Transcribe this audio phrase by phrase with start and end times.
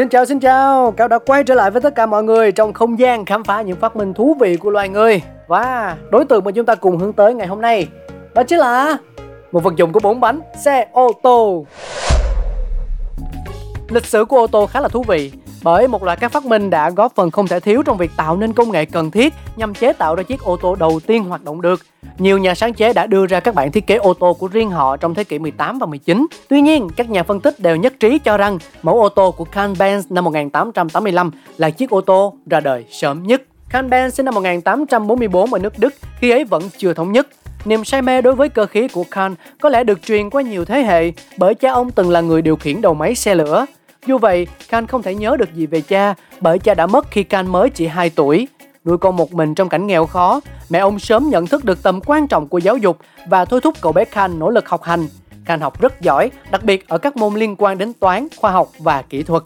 [0.00, 2.72] Xin chào xin chào, cao đã quay trở lại với tất cả mọi người trong
[2.72, 5.22] không gian khám phá những phát minh thú vị của loài người.
[5.46, 7.88] Và đối tượng mà chúng ta cùng hướng tới ngày hôm nay
[8.34, 8.98] Đó chính là
[9.52, 11.66] một vật dụng của bốn bánh, xe ô tô.
[13.88, 15.32] Lịch sử của ô tô khá là thú vị
[15.62, 18.36] bởi một loạt các phát minh đã góp phần không thể thiếu trong việc tạo
[18.36, 21.44] nên công nghệ cần thiết nhằm chế tạo ra chiếc ô tô đầu tiên hoạt
[21.44, 21.80] động được.
[22.18, 24.70] Nhiều nhà sáng chế đã đưa ra các bản thiết kế ô tô của riêng
[24.70, 26.26] họ trong thế kỷ 18 và 19.
[26.48, 29.44] Tuy nhiên, các nhà phân tích đều nhất trí cho rằng mẫu ô tô của
[29.44, 33.42] Carl Benz năm 1885 là chiếc ô tô ra đời sớm nhất.
[33.70, 37.28] Carl Benz sinh năm 1844 ở nước Đức, khi ấy vẫn chưa thống nhất.
[37.64, 40.64] Niềm say mê đối với cơ khí của Carl có lẽ được truyền qua nhiều
[40.64, 43.66] thế hệ bởi cha ông từng là người điều khiển đầu máy xe lửa.
[44.06, 47.24] Dù vậy, Khan không thể nhớ được gì về cha bởi cha đã mất khi
[47.24, 48.48] Khan mới chỉ 2 tuổi.
[48.84, 52.00] Nuôi con một mình trong cảnh nghèo khó, mẹ ông sớm nhận thức được tầm
[52.06, 55.06] quan trọng của giáo dục và thôi thúc cậu bé Khan nỗ lực học hành.
[55.44, 58.68] Khan học rất giỏi, đặc biệt ở các môn liên quan đến toán, khoa học
[58.78, 59.42] và kỹ thuật.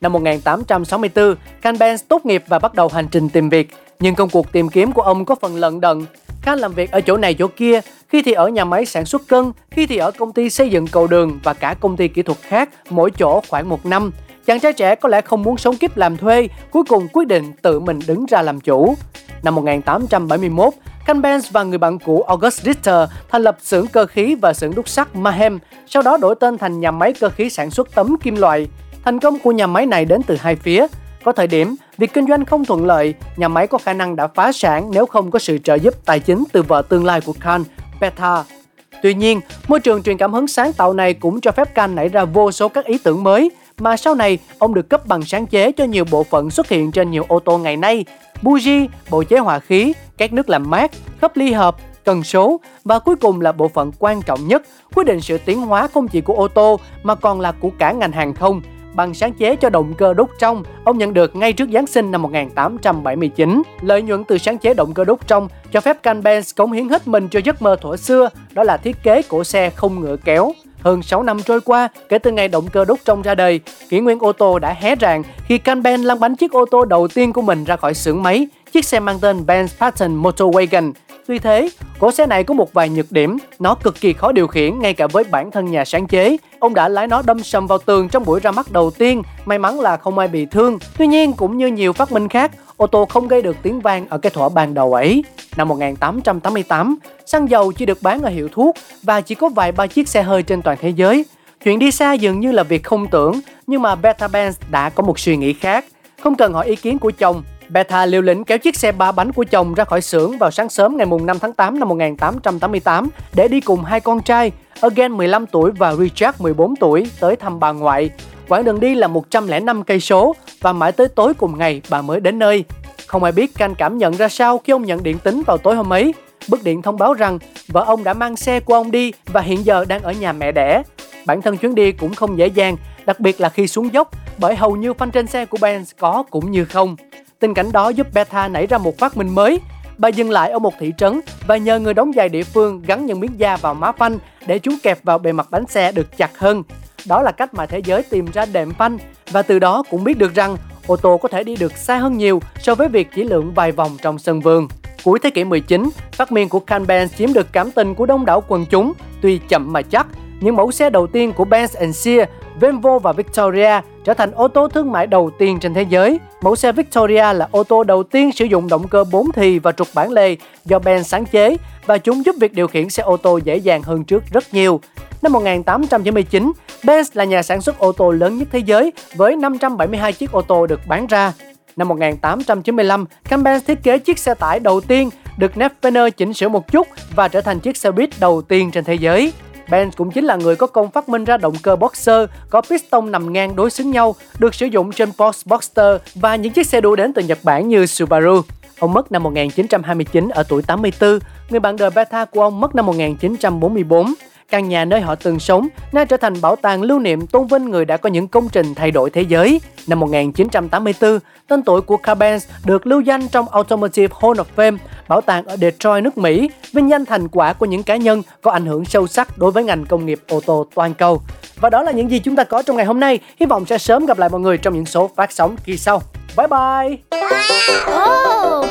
[0.00, 4.30] Năm 1864, Khan Benz tốt nghiệp và bắt đầu hành trình tìm việc, nhưng công
[4.30, 6.04] cuộc tìm kiếm của ông có phần lận đận.
[6.42, 9.28] Khan làm việc ở chỗ này chỗ kia, khi thì ở nhà máy sản xuất
[9.28, 12.22] cân, khi thì ở công ty xây dựng cầu đường và cả công ty kỹ
[12.22, 14.10] thuật khác, mỗi chỗ khoảng một năm.
[14.46, 17.52] Chàng trai trẻ có lẽ không muốn sống kiếp làm thuê, cuối cùng quyết định
[17.62, 18.94] tự mình đứng ra làm chủ.
[19.42, 20.74] Năm 1871,
[21.06, 24.74] Khan Benz và người bạn cũ August Richter thành lập xưởng cơ khí và xưởng
[24.74, 28.16] đúc sắt Mahem, sau đó đổi tên thành nhà máy cơ khí sản xuất tấm
[28.22, 28.68] kim loại.
[29.04, 30.86] Thành công của nhà máy này đến từ hai phía.
[31.24, 34.26] Có thời điểm, việc kinh doanh không thuận lợi, nhà máy có khả năng đã
[34.26, 37.34] phá sản nếu không có sự trợ giúp tài chính từ vợ tương lai của
[37.40, 37.64] Khan,
[38.00, 38.44] Beta.
[39.02, 42.08] Tuy nhiên, môi trường truyền cảm hứng sáng tạo này cũng cho phép Khan nảy
[42.08, 45.46] ra vô số các ý tưởng mới, mà sau này ông được cấp bằng sáng
[45.46, 48.04] chế cho nhiều bộ phận xuất hiện trên nhiều ô tô ngày nay.
[48.42, 52.98] Buji, bộ chế hòa khí, các nước làm mát, khớp ly hợp, cần số và
[52.98, 54.62] cuối cùng là bộ phận quan trọng nhất
[54.94, 57.92] quyết định sự tiến hóa không chỉ của ô tô mà còn là của cả
[57.92, 58.62] ngành hàng không
[58.94, 62.10] bằng sáng chế cho động cơ đốt trong, ông nhận được ngay trước Giáng sinh
[62.10, 63.62] năm 1879.
[63.80, 66.88] Lợi nhuận từ sáng chế động cơ đốt trong cho phép Can Benz cống hiến
[66.88, 70.16] hết mình cho giấc mơ thuở xưa, đó là thiết kế cổ xe không ngựa
[70.16, 70.52] kéo.
[70.80, 74.00] Hơn 6 năm trôi qua, kể từ ngày động cơ đốt trong ra đời, kỷ
[74.00, 77.32] nguyên ô tô đã hé rạng khi Canben lăn bánh chiếc ô tô đầu tiên
[77.32, 80.92] của mình ra khỏi xưởng máy, chiếc xe mang tên Benz Patent Motor Wagon.
[81.26, 84.46] Tuy thế, cỗ xe này có một vài nhược điểm, nó cực kỳ khó điều
[84.46, 86.36] khiển ngay cả với bản thân nhà sáng chế.
[86.58, 89.58] Ông đã lái nó đâm sầm vào tường trong buổi ra mắt đầu tiên, may
[89.58, 90.78] mắn là không ai bị thương.
[90.98, 94.06] Tuy nhiên, cũng như nhiều phát minh khác, ô tô không gây được tiếng vang
[94.08, 95.24] ở cái thỏa ban đầu ấy.
[95.56, 99.86] Năm 1888, xăng dầu chỉ được bán ở hiệu thuốc và chỉ có vài ba
[99.86, 101.24] chiếc xe hơi trên toàn thế giới.
[101.64, 105.02] Chuyện đi xa dường như là việc không tưởng, nhưng mà Beta Benz đã có
[105.02, 105.84] một suy nghĩ khác.
[106.20, 107.42] Không cần hỏi ý kiến của chồng,
[107.72, 110.68] Beta liều lĩnh kéo chiếc xe ba bánh của chồng ra khỏi xưởng vào sáng
[110.68, 115.46] sớm ngày 5 tháng 8 năm 1888 để đi cùng hai con trai, Eugene 15
[115.46, 118.10] tuổi và Richard 14 tuổi tới thăm bà ngoại.
[118.48, 122.20] Quãng đường đi là 105 cây số và mãi tới tối cùng ngày bà mới
[122.20, 122.64] đến nơi.
[123.06, 125.76] Không ai biết canh cảm nhận ra sao khi ông nhận điện tín vào tối
[125.76, 126.14] hôm ấy.
[126.48, 127.38] Bức điện thông báo rằng
[127.68, 130.52] vợ ông đã mang xe của ông đi và hiện giờ đang ở nhà mẹ
[130.52, 130.82] đẻ.
[131.26, 132.76] Bản thân chuyến đi cũng không dễ dàng,
[133.06, 136.22] đặc biệt là khi xuống dốc, bởi hầu như phanh trên xe của Benz có
[136.30, 136.96] cũng như không.
[137.40, 139.60] Tình cảnh đó giúp Beta nảy ra một phát minh mới.
[139.98, 143.06] Bà dừng lại ở một thị trấn và nhờ người đóng giày địa phương gắn
[143.06, 146.16] những miếng da vào má phanh để chúng kẹp vào bề mặt bánh xe được
[146.16, 146.62] chặt hơn.
[147.06, 148.98] Đó là cách mà thế giới tìm ra đệm phanh
[149.30, 150.56] và từ đó cũng biết được rằng
[150.86, 153.72] ô tô có thể đi được xa hơn nhiều so với việc chỉ lượn vài
[153.72, 154.68] vòng trong sân vườn.
[155.04, 158.24] Cuối thế kỷ 19, phát minh của Can Benz chiếm được cảm tình của đông
[158.24, 160.06] đảo quần chúng, tuy chậm mà chắc.
[160.40, 162.28] Những mẫu xe đầu tiên của Benz Sear
[162.60, 166.20] Volvo và Victoria trở thành ô tô thương mại đầu tiên trên thế giới.
[166.42, 169.72] Mẫu xe Victoria là ô tô đầu tiên sử dụng động cơ 4 thì và
[169.72, 173.16] trục bản lề do Ben sáng chế và chúng giúp việc điều khiển xe ô
[173.16, 174.80] tô dễ dàng hơn trước rất nhiều.
[175.22, 176.52] Năm 1899,
[176.82, 180.42] Benz là nhà sản xuất ô tô lớn nhất thế giới với 572 chiếc ô
[180.42, 181.32] tô được bán ra.
[181.76, 186.72] Năm 1895, Campbell thiết kế chiếc xe tải đầu tiên được Nefener chỉnh sửa một
[186.72, 189.32] chút và trở thành chiếc xe buýt đầu tiên trên thế giới.
[189.70, 193.12] Benz cũng chính là người có công phát minh ra động cơ boxer có piston
[193.12, 196.80] nằm ngang đối xứng nhau, được sử dụng trên Porsche Boxster và những chiếc xe
[196.80, 198.42] đua đến từ Nhật Bản như Subaru.
[198.78, 201.18] Ông mất năm 1929 ở tuổi 84,
[201.50, 204.14] người bạn đời beta của ông mất năm 1944.
[204.50, 207.64] căn nhà nơi họ từng sống nay trở thành bảo tàng lưu niệm tôn vinh
[207.64, 209.60] người đã có những công trình thay đổi thế giới.
[209.86, 211.18] Năm 1984,
[211.48, 214.76] tên tuổi của Carbenz được lưu danh trong Automotive Hall of Fame,
[215.10, 218.50] bảo tàng ở Detroit, nước Mỹ, vinh danh thành quả của những cá nhân có
[218.50, 221.22] ảnh hưởng sâu sắc đối với ngành công nghiệp ô tô toàn cầu.
[221.60, 223.18] Và đó là những gì chúng ta có trong ngày hôm nay.
[223.40, 226.02] Hy vọng sẽ sớm gặp lại mọi người trong những số phát sóng kỳ sau.
[226.36, 227.20] Bye bye!
[227.86, 228.66] Oh,